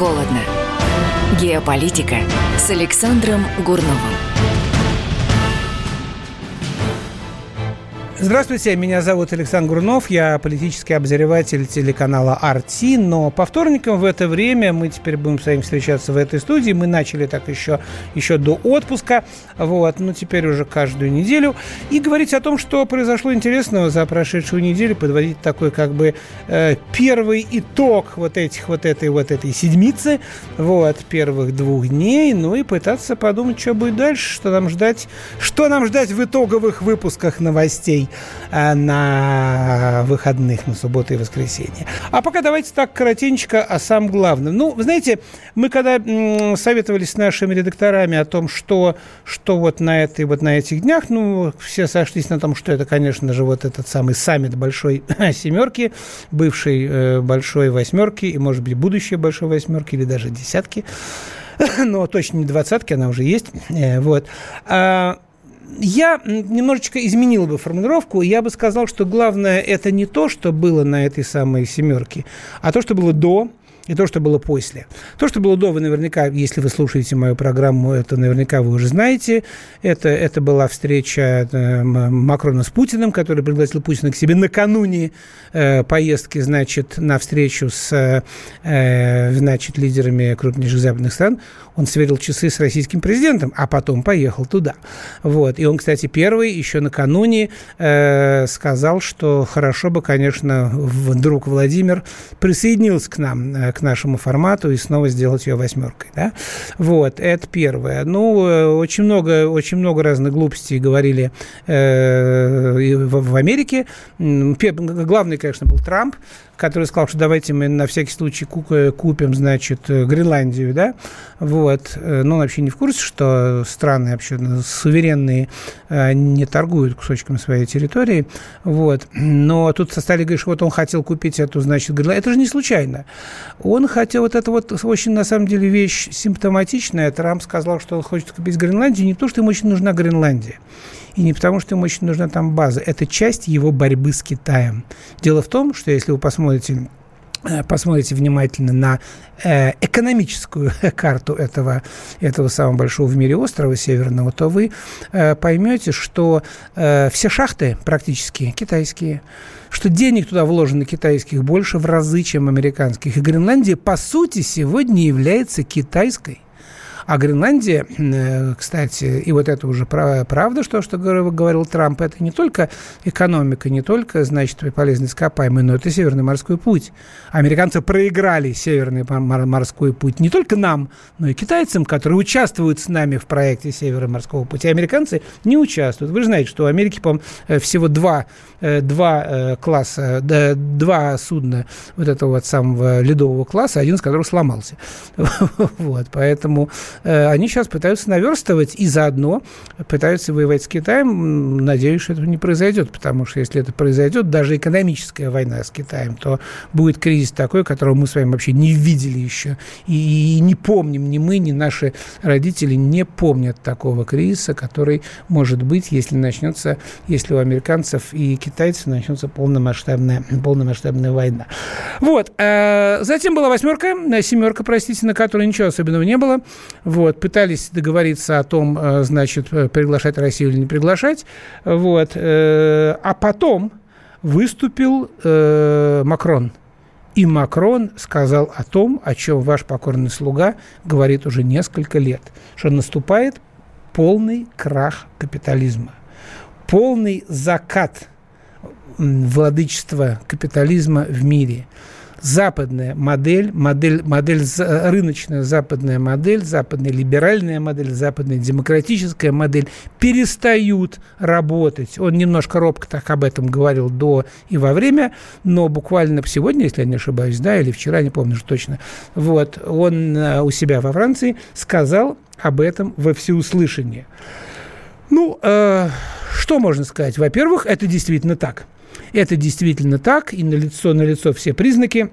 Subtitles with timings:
[0.00, 0.40] холодно.
[1.38, 2.20] Геополитика
[2.56, 4.49] с Александром Гурновым.
[8.22, 14.28] Здравствуйте, меня зовут Александр Гурнов, я политический обозреватель телеканала «Арти», но по вторникам в это
[14.28, 16.72] время мы теперь будем с вами встречаться в этой студии.
[16.72, 17.80] Мы начали так еще,
[18.14, 19.24] еще до отпуска,
[19.56, 21.56] вот, ну теперь уже каждую неделю,
[21.88, 26.14] и говорить о том, что произошло интересного за прошедшую неделю, подводить такой как бы
[26.46, 30.20] э, первый итог вот этих вот этой вот этой седмицы,
[30.58, 35.08] вот, первых двух дней, ну и пытаться подумать, что будет дальше, что нам ждать,
[35.40, 38.09] что нам ждать в итоговых выпусках новостей.
[38.50, 41.86] Э, на выходных, на субботу и воскресенье.
[42.10, 44.56] А пока давайте так коротенько о самом главном.
[44.56, 45.20] Ну, вы знаете,
[45.54, 45.96] мы когда
[46.56, 51.10] советовались с нашими редакторами о том, что, что вот на этой вот на этих днях,
[51.10, 55.92] ну, все сошлись на том, что это, конечно же, вот этот самый саммит большой семерки,
[56.30, 60.84] бывшей э, большой восьмерки и, может быть, будущей большой восьмерки или даже десятки
[61.78, 63.46] но точно не двадцатки, она уже есть.
[63.68, 64.26] Э, вот.
[64.66, 65.18] А,
[65.78, 68.22] я немножечко изменил бы формулировку.
[68.22, 72.24] Я бы сказал, что главное это не то, что было на этой самой семерке,
[72.60, 73.48] а то, что было до,
[73.90, 74.86] и то, что было после.
[75.18, 78.86] То, что было до, вы наверняка, если вы слушаете мою программу, это наверняка вы уже
[78.86, 79.42] знаете.
[79.82, 85.10] Это, это была встреча э, Макрона с Путиным, который пригласил Путина к себе накануне
[85.52, 88.22] э, поездки, значит, на встречу с,
[88.62, 91.40] э, значит, лидерами крупнейших западных стран.
[91.74, 94.74] Он сверил часы с российским президентом, а потом поехал туда.
[95.24, 95.58] Вот.
[95.58, 100.70] И он, кстати, первый еще накануне э, сказал, что хорошо бы, конечно,
[101.14, 102.04] друг Владимир
[102.38, 106.10] присоединился к нам, э, к нашему формату и снова сделать ее восьмеркой.
[106.14, 106.32] Да?
[106.78, 108.04] Вот, это первое.
[108.04, 111.32] Ну, э, очень много, очень много разных глупостей говорили
[111.66, 113.86] э, в, в Америке.
[114.18, 116.16] Главный, конечно, был Трамп,
[116.60, 120.94] который сказал, что давайте мы на всякий случай купим, значит, Гренландию, да,
[121.38, 125.48] вот, но он вообще не в курсе, что страны вообще суверенные
[125.88, 128.26] не торгуют кусочками своей территории,
[128.62, 132.38] вот, но тут стали говорить, что вот он хотел купить эту, значит, Гренландию, это же
[132.38, 133.06] не случайно,
[133.62, 138.02] он хотел, вот это вот очень, на самом деле, вещь симптоматичная, Трамп сказал, что он
[138.02, 140.58] хочет купить Гренландию, не то, что ему очень нужна Гренландия,
[141.16, 142.80] и не потому, что ему очень нужна там база.
[142.80, 144.84] Это часть его борьбы с Китаем.
[145.20, 146.88] Дело в том, что если вы посмотрите
[147.44, 149.00] э, посмотрите внимательно на
[149.42, 151.82] э, экономическую карту этого,
[152.20, 154.72] этого самого большого в мире острова северного, то вы
[155.12, 156.42] э, поймете, что
[156.76, 159.22] э, все шахты практически китайские,
[159.70, 163.16] что денег туда вложено китайских больше в разы, чем американских.
[163.16, 166.40] И Гренландия, по сути, сегодня является китайской.
[167.06, 172.30] А Гренландия, э, кстати, и вот это уже правда, что, что говорил Трамп, это не
[172.30, 172.68] только
[173.04, 176.92] экономика, не только, значит, полезный ископаемый, но это Северный морской путь.
[177.30, 183.16] Американцы проиграли Северный морской путь не только нам, но и китайцам, которые участвуют с нами
[183.16, 184.68] в проекте Северного морского пути.
[184.68, 186.12] Американцы не участвуют.
[186.12, 188.26] Вы же знаете, что у Америки, по э, всего два,
[188.60, 194.76] э, два класса, два судна вот этого вот самого ледового класса, один из которых сломался.
[195.78, 196.70] Вот, поэтому
[197.04, 199.42] они сейчас пытаются наверстывать и заодно
[199.88, 201.58] пытаются воевать с Китаем.
[201.58, 206.16] Надеюсь, что этого не произойдет, потому что если это произойдет, даже экономическая война с Китаем,
[206.16, 206.40] то
[206.72, 209.56] будет кризис такой, которого мы с вами вообще не видели еще
[209.86, 211.92] и не помним, ни мы, ни наши
[212.22, 218.86] родители не помнят такого кризиса, который может быть, если начнется, если у американцев и китайцев
[218.86, 221.46] начнется полномасштабная, полномасштабная война.
[222.00, 222.32] Вот.
[222.38, 226.40] Э, затем была восьмерка, семерка, простите, на которой ничего особенного не было.
[226.84, 231.26] Вот, пытались договориться о том, э, значит, э, приглашать Россию или не приглашать.
[231.64, 233.72] Вот, э, а потом
[234.22, 235.10] выступил
[236.04, 236.52] Макрон.
[237.14, 242.20] И Макрон сказал о том, о чем ваш покорный слуга говорит уже несколько лет,
[242.54, 243.40] что наступает
[243.94, 245.94] полный крах капитализма,
[246.66, 248.08] полный закат
[248.98, 251.66] владычества капитализма в мире–
[252.20, 259.68] западная модель, модель, модель рыночная западная модель, западная либеральная модель, западная демократическая модель
[259.98, 261.98] перестают работать.
[261.98, 265.12] Он немножко робко так об этом говорил до и во время,
[265.44, 268.78] но буквально сегодня, если я не ошибаюсь, да, или вчера, не помню что точно,
[269.14, 274.06] вот, он э, у себя во Франции сказал об этом во всеуслышание.
[275.08, 275.88] Ну, э,
[276.34, 277.18] что можно сказать?
[277.18, 278.64] Во-первых, это действительно так–
[279.12, 282.10] это действительно так, и налицо, налицо все признаки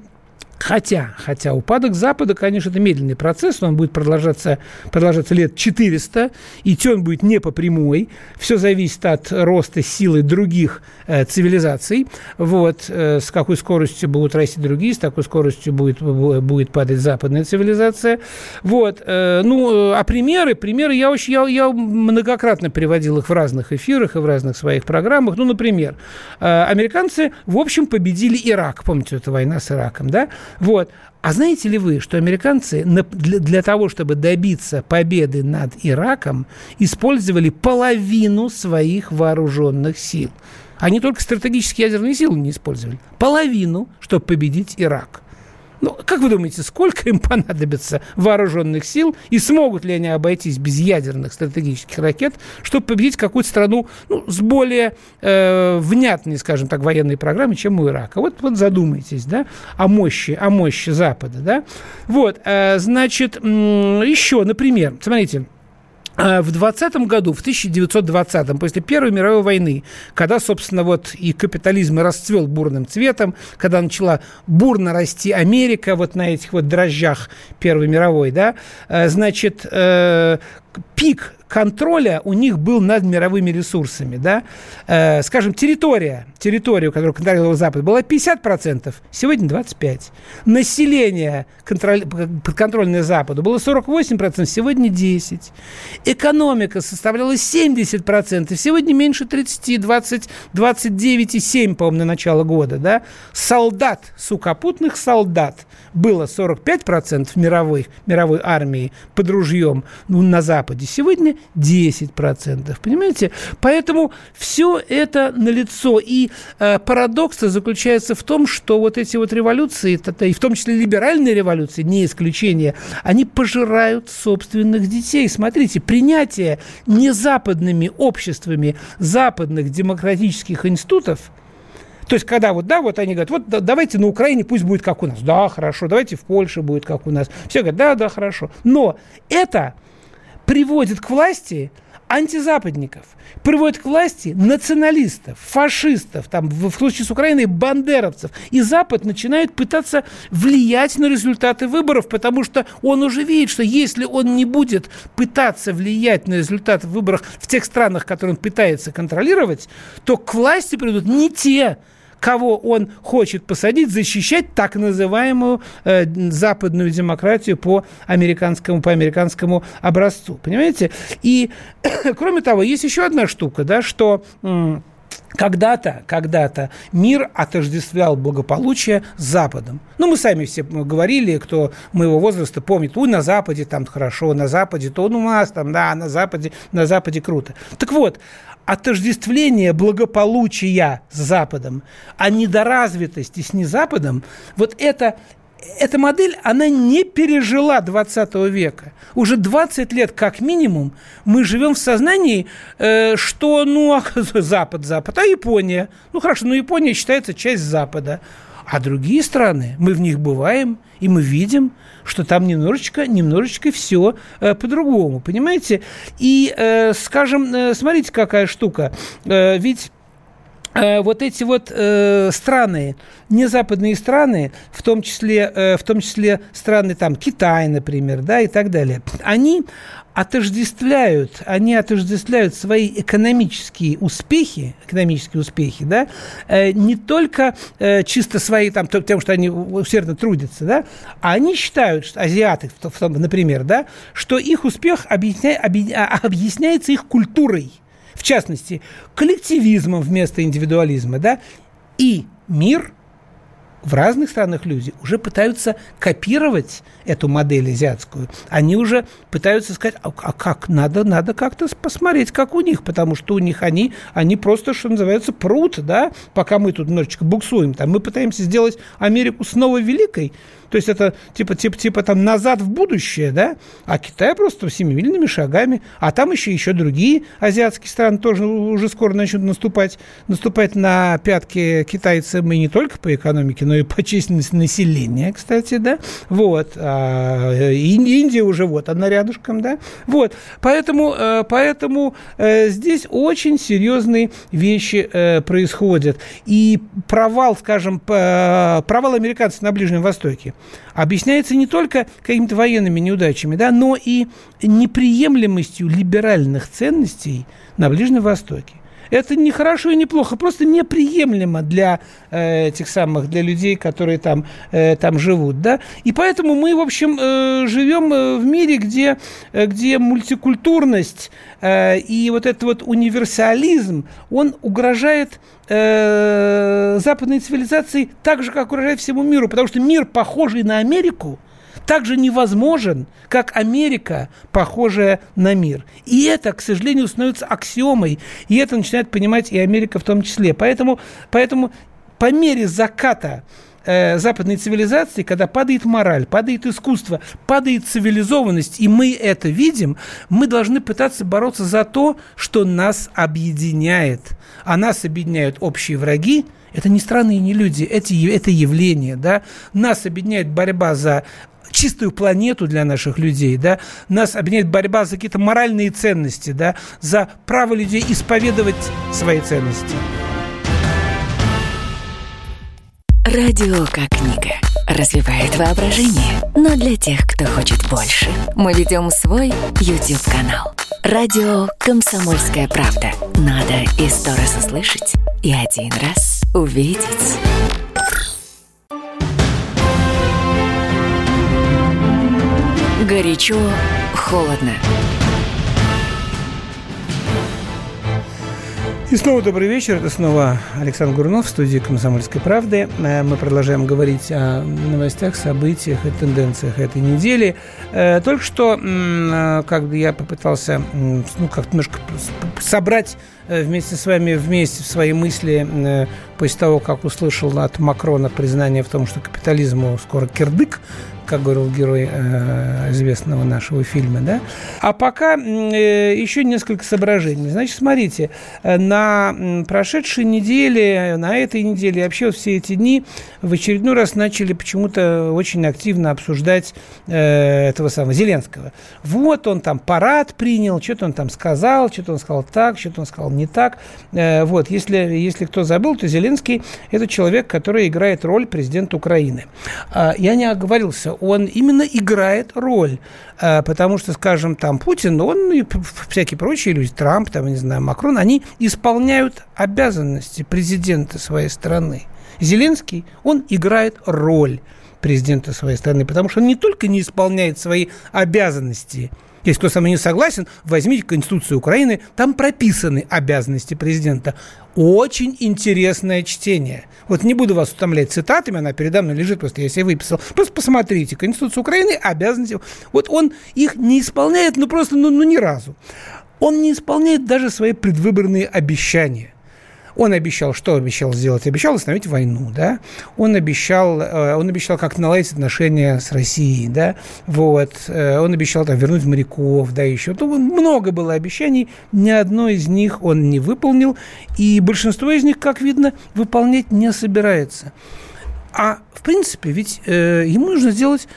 [0.60, 4.58] Хотя, хотя упадок Запада, конечно, это медленный процесс, он будет продолжаться,
[4.92, 6.32] продолжаться лет 400,
[6.64, 12.08] идти он будет не по прямой, все зависит от роста силы других э, цивилизаций,
[12.38, 17.44] вот, э, с какой скоростью будут расти другие, с такой скоростью будет, будет падать западная
[17.44, 18.20] цивилизация,
[18.64, 23.74] вот, э, ну, а примеры, примеры я, очень, я, я многократно приводил их в разных
[23.74, 25.96] эфирах и в разных своих программах, ну, например,
[26.40, 30.30] э, американцы, в общем, победили Ирак, помните, это война с Ираком, да,
[30.60, 30.90] вот.
[31.22, 36.46] А знаете ли вы, что американцы для, того, чтобы добиться победы над Ираком,
[36.80, 40.32] использовали половину своих вооруженных сил?
[40.78, 43.00] Они только стратегические ядерные силы не использовали.
[43.18, 45.22] Половину, чтобы победить Ирак.
[45.82, 50.80] Ну, как вы думаете, сколько им понадобится вооруженных сил и смогут ли они обойтись без
[50.80, 52.34] ядерных стратегических ракет,
[52.64, 57.88] чтобы победить какую-то страну ну, с более э, внятной, скажем так, военной программой, чем у
[57.88, 58.20] Ирака?
[58.20, 59.46] Вот, вот задумайтесь, да,
[59.76, 61.64] о мощи, о мощи Запада, да.
[62.08, 65.46] Вот, э, значит, еще, например, смотрите,
[66.18, 69.84] в 20 году, в 1920-м, после Первой мировой войны,
[70.16, 76.34] когда, собственно, вот и капитализм расцвел бурным цветом, когда начала бурно расти Америка вот на
[76.34, 77.30] этих вот дрожжах
[77.60, 78.56] Первой мировой, да,
[78.90, 80.40] э, значит, э,
[80.96, 84.44] пик контроля у них был над мировыми ресурсами, да,
[84.88, 90.12] э, скажем, территория, территория, которую контролировал Запад, была 50%, сегодня 25%.
[90.46, 95.52] Население, контроль, подконтрольное Западу, было 48%, сегодня 10%.
[96.06, 103.04] Экономика составляла 70%, сегодня меньше 30, 20, 29,7, по-моему, на начало года, да.
[103.34, 112.78] Солдат, сухопутных солдат было 45% мировой, мировой армии под ружьем ну, на Западе, сегодня 10%.
[112.82, 113.32] Понимаете?
[113.62, 116.00] Поэтому все это налицо.
[116.00, 116.30] И
[116.60, 121.34] э, парадокс заключается в том, что вот эти вот революции, и в том числе либеральные
[121.34, 125.28] революции, не исключение, они пожирают собственных детей.
[125.30, 131.32] Смотрите, принятие незападными обществами западных демократических институтов–
[132.08, 134.82] то есть, когда вот, да, вот они говорят, вот да, давайте на Украине пусть будет
[134.82, 135.20] как у нас.
[135.22, 135.88] Да, хорошо.
[135.88, 137.30] Давайте в Польше будет как у нас.
[137.50, 138.50] Все говорят, да, да, хорошо.
[138.64, 138.98] Но
[139.30, 139.74] это
[140.48, 141.72] приводит к власти
[142.08, 143.04] антизападников,
[143.44, 148.32] приводит к власти националистов, фашистов, там, в, случае с Украиной бандеровцев.
[148.50, 154.06] И Запад начинает пытаться влиять на результаты выборов, потому что он уже видит, что если
[154.06, 159.68] он не будет пытаться влиять на результаты выборов в тех странах, которые он пытается контролировать,
[160.06, 161.78] то к власти придут не те,
[162.20, 170.40] кого он хочет посадить, защищать так называемую э, западную демократию по американскому, по американскому образцу.
[170.42, 170.92] Понимаете?
[171.24, 171.52] И,
[172.18, 174.24] кроме того, есть еще одна штука, да, что...
[175.30, 179.82] Когда-то, когда-то мир отождествлял благополучие с Западом.
[179.98, 184.48] Ну, мы сами все говорили, кто моего возраста помнит, ой, на Западе там хорошо, на
[184.48, 187.54] Западе, то ну, у нас там, да, на Западе, на Западе круто.
[187.78, 188.20] Так вот,
[188.68, 191.84] отождествление благополучия с Западом,
[192.18, 194.24] а недоразвитости с незападом,
[194.58, 195.16] вот это,
[195.80, 198.92] эта модель, она не пережила 20 века.
[199.16, 200.92] Уже 20 лет, как минимум,
[201.24, 202.48] мы живем в сознании,
[202.78, 204.00] э, что, ну,
[204.34, 205.88] Запад, Запад, а Япония?
[206.12, 208.20] Ну, хорошо, но Япония считается часть Запада.
[208.70, 211.72] А другие страны, мы в них бываем, и мы видим,
[212.04, 215.82] что там немножечко, немножечко все э, по-другому, понимаете?
[216.20, 218.92] И, э, скажем, э, смотрите, какая штука.
[219.24, 219.90] Э, ведь
[220.74, 222.98] э, вот эти вот э, страны,
[223.30, 228.42] не западные страны, в том числе, э, в том числе страны там Китай, например, да,
[228.42, 229.64] и так далее, они
[230.18, 236.08] отождествляют, они отождествляют свои экономические успехи, экономические успехи, да,
[236.48, 240.86] э, не только э, чисто свои, там, тем, что они усердно трудятся, да,
[241.22, 247.72] а они считают, что азиаты, например, да, что их успех объясня, а, объясняется их культурой,
[248.16, 248.82] в частности,
[249.14, 251.40] коллективизмом вместо индивидуализма, да,
[252.00, 252.92] и мир–
[253.84, 258.28] в разных странах люди уже пытаются копировать эту модель азиатскую.
[258.50, 263.16] Они уже пытаются сказать, а, а как, надо, надо как-то посмотреть, как у них, потому
[263.16, 267.74] что у них они, они просто, что называется, прут, да, пока мы тут немножечко буксуем.
[267.74, 270.34] Там мы пытаемся сделать Америку снова великой,
[270.70, 273.56] То есть это типа, типа, типа там назад в будущее, да?
[273.86, 275.82] А Китай просто семимильными шагами.
[276.00, 279.98] А там еще, еще другие азиатские страны тоже уже скоро начнут наступать,
[280.28, 285.78] наступать на пятки китайцам и не только по экономике, но и по численности населения, кстати,
[285.78, 286.00] да?
[286.30, 286.74] Вот.
[286.76, 289.78] А Индия уже вот, она рядышком, да?
[290.06, 290.34] Вот.
[290.62, 296.18] Поэтому, э, поэтому э, здесь очень серьезные вещи э, происходят.
[296.46, 300.54] И провал, скажем, провал американцев на Ближнем Востоке
[300.94, 304.28] объясняется не только какими-то военными неудачами, да, но и
[304.62, 307.46] неприемлемостью либеральных ценностей
[307.78, 308.77] на Ближнем Востоке.
[309.10, 312.00] Это не хорошо и не плохо, просто неприемлемо для
[312.32, 315.80] э, этих самых, для людей, которые там, э, там живут, да.
[316.04, 319.18] И поэтому мы, в общем, э, живем э, в мире, где,
[319.54, 328.44] э, где мультикультурность э, и вот этот вот универсализм, он угрожает э, западной цивилизации так
[328.44, 331.40] же, как угрожает всему миру, потому что мир, похожий на Америку,
[331.88, 335.86] также невозможен, как Америка, похожая на мир.
[336.06, 338.20] И это, к сожалению, становится аксиомой.
[338.50, 340.54] И это начинает понимать и Америка в том числе.
[340.54, 341.00] Поэтому,
[341.32, 341.72] поэтому
[342.20, 343.44] по мере заката
[343.86, 349.96] э, западной цивилизации, когда падает мораль, падает искусство, падает цивилизованность, и мы это видим,
[350.30, 354.38] мы должны пытаться бороться за то, что нас объединяет.
[354.66, 356.46] А нас объединяют общие враги,
[356.78, 359.42] это не страны и не люди, это, это явление, да.
[359.74, 361.24] Нас объединяет борьба за
[361.72, 363.80] чистую планету для наших людей, да,
[364.10, 368.76] нас объединяет борьба за какие-то моральные ценности, да, за право людей исповедовать
[369.12, 369.96] свои ценности.
[373.26, 374.56] Радио как книга.
[374.88, 376.42] Развивает воображение.
[376.56, 380.74] Но для тех, кто хочет больше, мы ведем свой YouTube-канал.
[381.04, 383.12] Радио «Комсомольская правда».
[383.36, 387.40] Надо и сто раз услышать, и один раз увидеть.
[393.08, 393.58] Горячо,
[394.14, 394.74] холодно.
[399.10, 399.96] И снова добрый вечер.
[399.96, 402.90] Это снова Александр Гурнов в студии «Комсомольской правды».
[403.00, 407.56] Э, мы продолжаем говорить о новостях, событиях и тенденциях этой недели.
[407.94, 412.00] Э, только что, э, как я попытался ну, как немножко
[412.60, 413.16] собрать
[413.48, 416.06] вместе с вами вместе свои мысли
[416.38, 420.82] после того, как услышал от Макрона признание в том, что капитализму скоро кирдык,
[421.28, 424.40] как говорил герой э, известного нашего фильма, да.
[424.82, 427.50] А пока э, еще несколько соображений.
[427.50, 428.30] Значит, смотрите,
[428.64, 429.36] э, на
[429.68, 433.04] прошедшей неделе, на этой неделе, вообще вот все эти дни
[433.42, 436.74] в очередной раз начали почему-то очень активно обсуждать
[437.08, 438.72] э, этого самого Зеленского.
[439.04, 443.06] Вот он там парад принял, что-то он там сказал, что-то он сказал так, что-то он
[443.06, 443.78] сказал не так.
[444.14, 449.46] Э, вот, если, если кто забыл, то Зеленский– это человек, который играет роль президента Украины.
[449.94, 453.00] Э, я не оговорился, он именно играет роль.
[453.40, 455.64] Э, потому что, скажем, там Путин, он и
[456.10, 462.04] всякие прочие люди, Трамп, там, не знаю, Макрон, они исполняют обязанности президента своей страны.
[462.40, 464.60] Зеленский, он играет роль
[465.02, 469.12] президента своей страны, потому что он не только не исполняет свои обязанности–
[469.50, 474.36] если кто со мной не согласен, возьмите Конституцию Украины, там прописаны обязанности президента.
[474.76, 476.86] Очень интересное чтение.
[477.08, 480.20] Вот не буду вас утомлять цитатами, она передо мной лежит, просто я себе выписал.
[480.36, 482.60] Просто посмотрите, Конституция Украины, обязанности.
[482.92, 485.76] Вот он их не исполняет, ну просто, ну, ну ни разу.
[486.40, 489.34] Он не исполняет даже свои предвыборные обещания.
[489.98, 491.48] Он обещал, что обещал сделать?
[491.48, 492.80] Обещал остановить войну, да?
[493.18, 496.96] Он обещал, э, он обещал как наладить отношения с Россией, да?
[497.26, 497.74] Вот.
[497.88, 500.16] Э, он обещал там вернуть моряков, да, еще.
[500.20, 503.98] Ну, много было обещаний, ни одно из них он не выполнил,
[504.38, 507.74] и большинство из них, как видно, выполнять не собирается.
[508.54, 511.08] А в принципе, ведь э, ему нужно сделать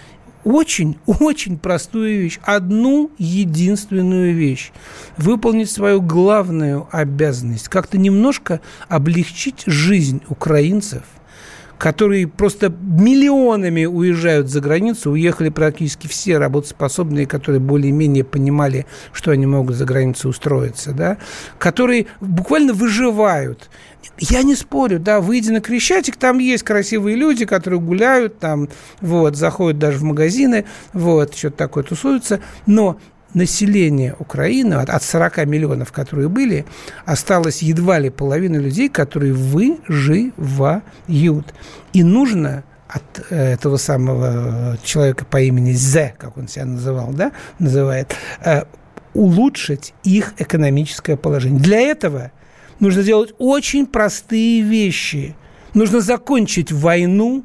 [0.44, 4.72] очень-очень простую вещь, одну единственную вещь.
[5.16, 11.02] Выполнить свою главную обязанность, как-то немножко облегчить жизнь украинцев–
[11.80, 18.84] которые просто миллионами уезжают за границу, уехали практически все работоспособные, которые более-менее понимали,
[19.14, 21.16] что они могут за границу устроиться, да,
[21.58, 23.70] которые буквально выживают.
[24.18, 28.68] Я не спорю, да, выйдя на Крещатик, там есть красивые люди, которые гуляют, там,
[29.00, 32.98] вот, заходят даже в магазины, вот, что-то такое тусуются, но
[33.34, 36.64] население Украины, от 40 миллионов, которые были,
[37.04, 40.84] осталось едва ли половина людей, которые выживают.
[41.92, 47.32] И нужно от э, этого самого человека по имени З, как он себя называл, да,
[47.58, 48.64] называет, э,
[49.14, 51.60] улучшить их экономическое положение.
[51.60, 52.32] Для этого
[52.80, 55.36] нужно делать очень простые вещи.
[55.74, 57.44] Нужно закончить войну,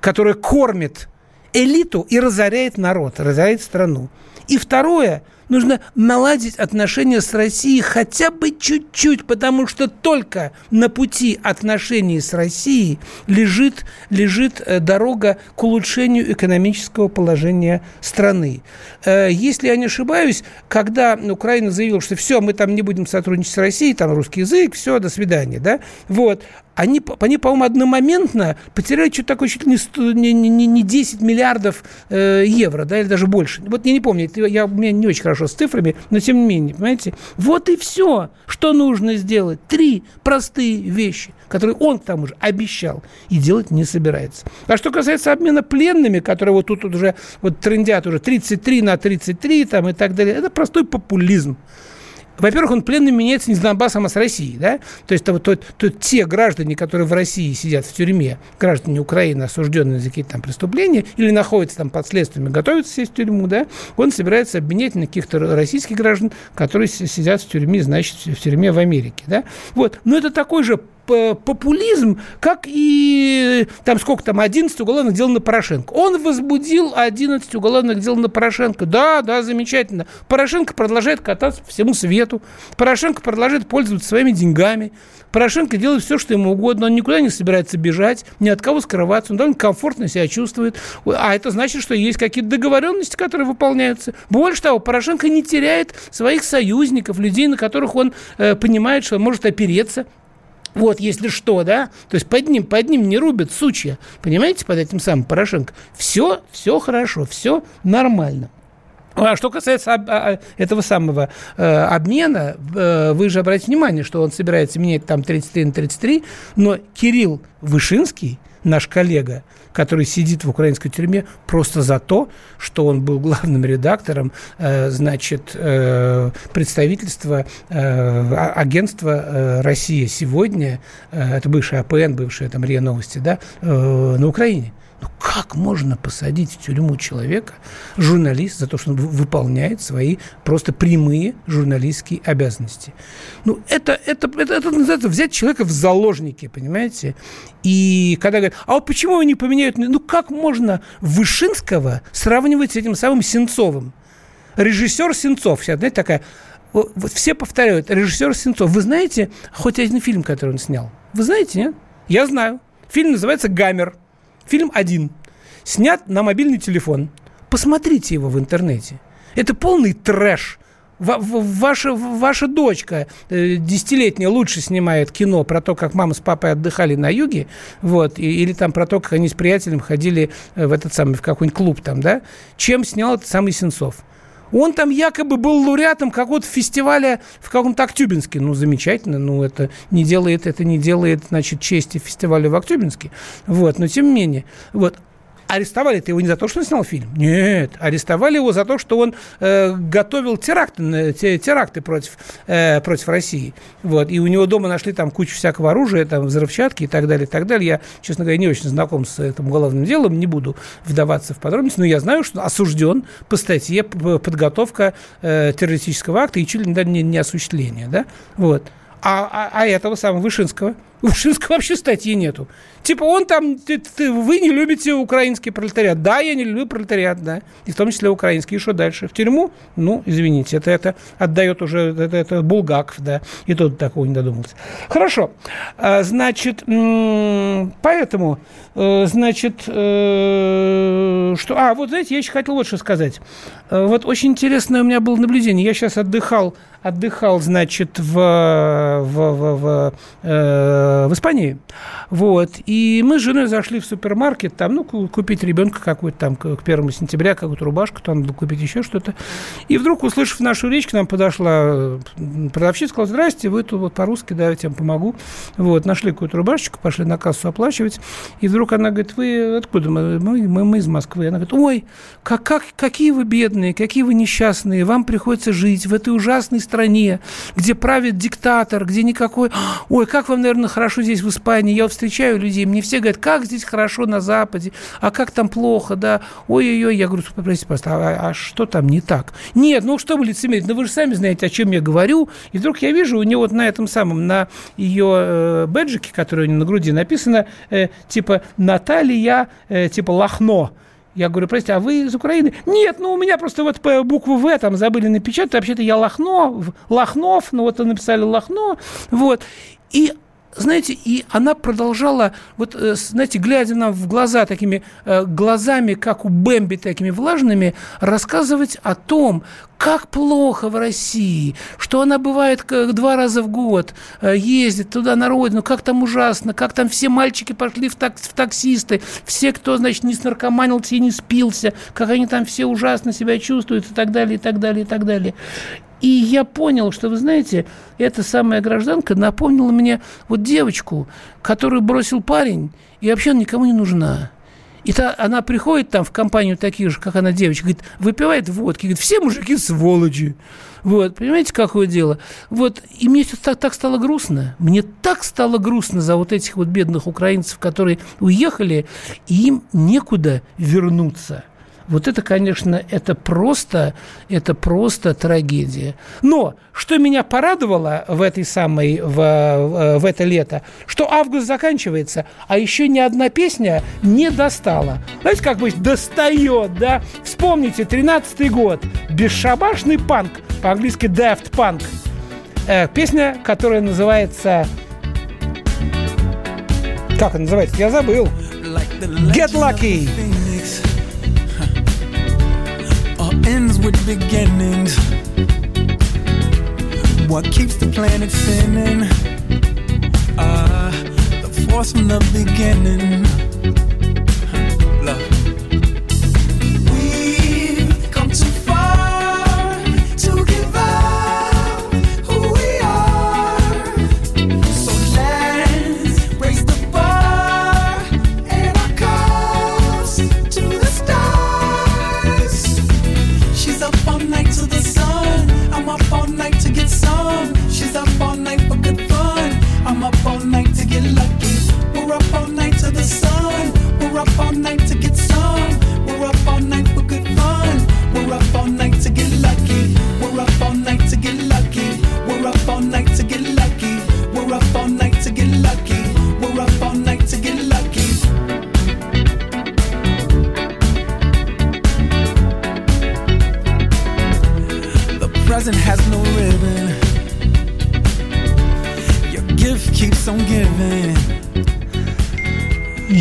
[0.00, 1.08] которая кормит
[1.52, 4.08] элиту и разоряет народ, разоряет страну.
[4.50, 11.38] И второе– нужно наладить отношения с Россией хотя бы чуть-чуть, потому что только на пути
[11.42, 18.62] отношений с Россией лежит, лежит э, дорога к улучшению экономического положения страны.
[19.04, 23.52] Э, если я не ошибаюсь, когда Украина заявила, что все, мы там не будем сотрудничать
[23.52, 26.44] с Россией, там русский язык, все, до свидания, да, вот,
[26.80, 29.78] они, они по-моему, одномоментно потеряли что-то такое чуть ли
[30.14, 33.62] не, не, не 10 миллиардов э, евро, да, или даже больше.
[33.66, 36.38] Вот я не помню, это, я, у меня не очень хорошо с цифрами, но тем
[36.38, 37.12] не менее, понимаете?
[37.36, 39.58] Вот и все, что нужно сделать.
[39.68, 44.46] Три простые вещи, которые он к тому же обещал и делать не собирается.
[44.66, 49.66] А что касается обмена пленными, которые вот тут уже вот трендят уже 33 на 33
[49.66, 51.58] там и так далее, это простой популизм.
[52.40, 54.78] Во-первых, он пленным меняется не с Донбассом, а с Россией, да?
[55.06, 59.44] То есть то, то, то, те граждане, которые в России сидят в тюрьме, граждане Украины,
[59.44, 63.66] осужденные за какие-то там преступления, или находятся там под следствием, готовятся сесть в тюрьму, да,
[63.96, 68.78] он собирается обменять на каких-то российских граждан, которые сидят в тюрьме, значит, в тюрьме в
[68.78, 69.44] Америке, да?
[69.74, 70.00] Вот.
[70.04, 70.80] Но это такой же
[71.44, 75.92] популизм, как и там сколько там, 11 уголовных дел на Порошенко.
[75.92, 78.86] Он возбудил 11 уголовных дел на Порошенко.
[78.86, 80.06] Да, да, замечательно.
[80.28, 82.42] Порошенко продолжает кататься по всему свету.
[82.76, 84.92] Порошенко продолжает пользоваться своими деньгами.
[85.32, 86.86] Порошенко делает все, что ему угодно.
[86.86, 89.32] Он никуда не собирается бежать, ни от кого скрываться.
[89.32, 90.76] Он довольно комфортно себя чувствует.
[91.06, 94.14] А это значит, что есть какие-то договоренности, которые выполняются.
[94.28, 99.22] Больше того, Порошенко не теряет своих союзников, людей, на которых он э, понимает, что он
[99.22, 100.06] может опереться
[100.74, 104.78] вот, если что, да, то есть под ним, под ним не рубят сучья, понимаете, под
[104.78, 105.72] этим самым Порошенко.
[105.96, 108.50] Все, все хорошо, все нормально.
[109.14, 114.22] А что касается об, а, этого самого э, обмена, э, вы же обратите внимание, что
[114.22, 116.24] он собирается менять там 33 на 33,
[116.56, 123.02] но Кирилл Вышинский, наш коллега, который сидит в украинской тюрьме просто за то, что он
[123.02, 130.80] был главным редактором, э, значит, э, представительства э, а, агентства э, «Россия сегодня»,
[131.12, 134.72] э, это бывшая АПН, бывшая там РИА Новости, да, э, на Украине.
[135.00, 137.54] Ну как можно посадить в тюрьму человека,
[137.96, 142.92] журналист, за то, что он выполняет свои просто прямые журналистские обязанности?
[143.44, 147.14] Ну, это, это, это, это называется взять человека в заложники, понимаете?
[147.62, 149.78] И когда говорят, а вот почему не поменяют...
[149.78, 153.92] Ну, как можно Вышинского сравнивать с этим самым Сенцовым?
[154.56, 156.22] Режиссер Сенцов, сейчас, знаете, такая...
[156.72, 158.70] Вот все повторяют, режиссер Сенцов.
[158.70, 160.90] Вы знаете хоть один фильм, который он снял?
[161.14, 161.74] Вы знаете, нет?
[162.06, 162.60] Я знаю.
[162.88, 163.96] Фильм называется «Гаммер».
[164.46, 165.10] Фильм один.
[165.64, 167.10] Снят на мобильный телефон.
[167.48, 169.00] Посмотрите его в интернете.
[169.34, 170.58] Это полный трэш.
[170.98, 176.94] Ваша, ваша дочка э, десятилетняя лучше снимает кино про то, как мама с папой отдыхали
[176.94, 177.46] на юге,
[177.80, 181.22] вот, или там про то, как они с приятелем ходили э, в этот самый, в
[181.22, 182.20] какой-нибудь клуб там, да,
[182.58, 184.04] чем снял этот самый Сенцов.
[184.52, 188.40] Он там якобы был лауреатом какого-то фестиваля в каком-то Актюбинске.
[188.40, 193.10] Ну, замечательно, ну, это не делает, это не делает, значит, чести фестивалю в Актюбинске.
[193.46, 194.44] Вот, но тем не менее.
[194.72, 194.96] Вот
[195.50, 197.12] арестовали-то его не за то, что он снял фильм.
[197.16, 203.52] Нет, арестовали его за то, что он э, готовил теракты, теракты против, э, против России.
[203.82, 204.10] Вот.
[204.10, 207.30] И у него дома нашли там кучу всякого оружия, там взрывчатки и так далее, и
[207.30, 207.66] так далее.
[207.66, 211.80] Я, честно говоря, не очень знаком с этим уголовным делом, не буду вдаваться в подробности,
[211.80, 217.02] но я знаю, что осужден по статье подготовка э, террористического акта и чуть ли не,
[217.02, 217.88] не осуществление.
[217.88, 218.04] Да?
[218.36, 218.62] Вот.
[219.02, 222.48] А, а, а этого самого Вышинского– у Вышинского вообще статьи нету.
[222.82, 226.02] Типа он там, ты, ты, вы не любите украинский пролетариат.
[226.02, 227.42] Да, я не люблю пролетариат, да.
[227.66, 228.56] И в том числе украинский.
[228.56, 229.06] И что дальше?
[229.06, 229.50] В тюрьму?
[229.76, 233.20] Ну, извините, это, это отдает уже, это, это Булгаков, да.
[233.46, 234.56] И тот такого не додумался.
[234.88, 235.30] Хорошо.
[235.76, 236.62] А, значит,
[237.82, 238.38] поэтому,
[238.74, 241.58] э, значит, э, что...
[241.58, 243.20] А, вот знаете, я еще хотел вот что сказать.
[243.70, 245.66] Э, вот очень интересное у меня было наблюдение.
[245.66, 249.92] Я сейчас отдыхал, отдыхал, значит, в, в, в, в
[250.90, 251.58] Э, в Испании.
[252.10, 252.50] Вот.
[252.66, 256.90] И мы с женой зашли в супермаркет, там, ну, купить ребенка какой-то там к 1
[256.90, 259.14] сентября, какую-то рубашку, там надо купить еще что-то.
[259.68, 261.98] И вдруг, услышав нашу речь, к нам подошла
[262.52, 265.16] продавщица, сказала, здрасте, вы тут вот по-русски, да, я вам помогу.
[265.56, 268.00] Вот, нашли какую-то рубашечку, пошли на кассу оплачивать.
[268.40, 269.90] И вдруг она говорит, вы откуда?
[269.90, 271.28] Мы, мы, мы из Москвы.
[271.28, 271.84] Она говорит, ой,
[272.22, 277.20] как, как, какие вы бедные, какие вы несчастные, вам приходится жить в этой ужасной стране,
[277.56, 279.50] где правит диктатор, где никакой...
[279.88, 281.74] Ой, как вам, наверное, хорошо здесь в Испании.
[281.74, 285.94] Я встречаю людей, мне все говорят, как здесь хорошо на Западе, а как там плохо,
[285.94, 286.22] да.
[286.48, 289.34] Ой-ой-ой, я говорю, попросите, пожалуйста, а, а что там не так?
[289.54, 292.30] Нет, ну что вы лицемерить, ну вы же сами знаете, о чем я говорю.
[292.52, 296.46] И вдруг я вижу у нее вот на этом самом, на ее э, бэджике, который
[296.46, 300.70] у нее на груди написано, э, типа Наталья, э, типа Лохно.
[301.14, 302.54] Я говорю, простите, а вы из Украины?
[302.64, 305.52] Нет, ну у меня просто вот букву В там забыли напечатать.
[305.52, 308.78] Вообще-то я Лохно, Лохнов, ну вот написали Лохно.
[309.10, 309.42] Вот.
[309.90, 310.14] И
[310.56, 316.24] знаете, и она продолжала, вот, э, знаете, глядя нам в глаза такими э, глазами, как
[316.24, 319.44] у Бэмби, такими влажными, рассказывать о том,
[319.78, 325.28] как плохо в России, что она бывает два раза в год, э, ездит туда на
[325.28, 329.76] родину, как там ужасно, как там все мальчики пошли в, так, в таксисты, все, кто,
[329.76, 334.10] значит, не снаркоманился и не спился, как они там все ужасно себя чувствуют и так
[334.10, 335.34] далее, и так далее, и так далее.
[336.00, 337.66] И я понял, что, вы знаете,
[337.98, 341.06] эта самая гражданка напомнила мне вот девочку,
[341.42, 344.30] которую бросил парень, и вообще она никому не нужна.
[344.84, 348.86] И та, она приходит там в компанию таких же, как она девочка, говорит, выпивает водки,
[348.86, 350.34] говорит, все мужики сволочи.
[350.82, 352.18] Вот, понимаете, какое дело?
[352.48, 354.56] Вот, и мне так, так стало грустно.
[354.58, 358.86] Мне так стало грустно за вот этих вот бедных украинцев, которые уехали,
[359.26, 361.44] и им некуда вернуться.
[361.90, 363.94] Вот это, конечно, это просто,
[364.28, 365.96] это просто трагедия.
[366.22, 372.58] Но что меня порадовало в этой самой, в, в это лето, что август заканчивается, а
[372.58, 374.98] еще ни одна песня не достала.
[375.22, 377.02] Знаете, как быть, достает, да?
[377.24, 380.30] Вспомните, 13-й год, бесшабашный панк,
[380.62, 381.82] по-английски Daft Punk.
[382.68, 384.64] Э, песня, которая называется...
[387.18, 387.76] Как она называется?
[387.76, 388.28] Я забыл.
[389.34, 390.08] Get Lucky.
[393.84, 394.96] With beginnings.
[397.28, 399.02] What keeps the planet spinning?
[400.38, 400.90] Uh,
[401.42, 403.39] the force from the beginning.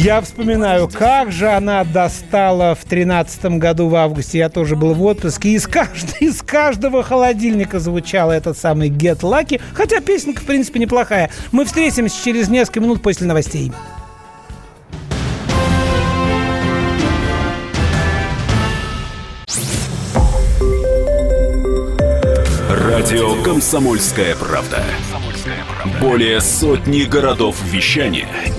[0.09, 4.39] Я вспоминаю, как же она достала в тринадцатом году в августе.
[4.39, 5.49] Я тоже был в отпуске.
[5.49, 9.61] Из, каждого, из каждого холодильника звучал этот самый Get Lucky.
[9.75, 11.29] Хотя песенка, в принципе, неплохая.
[11.51, 13.71] Мы встретимся через несколько минут после новостей.
[22.67, 24.83] Радио «Комсомольская правда».
[26.01, 28.27] Более сотни городов вещания–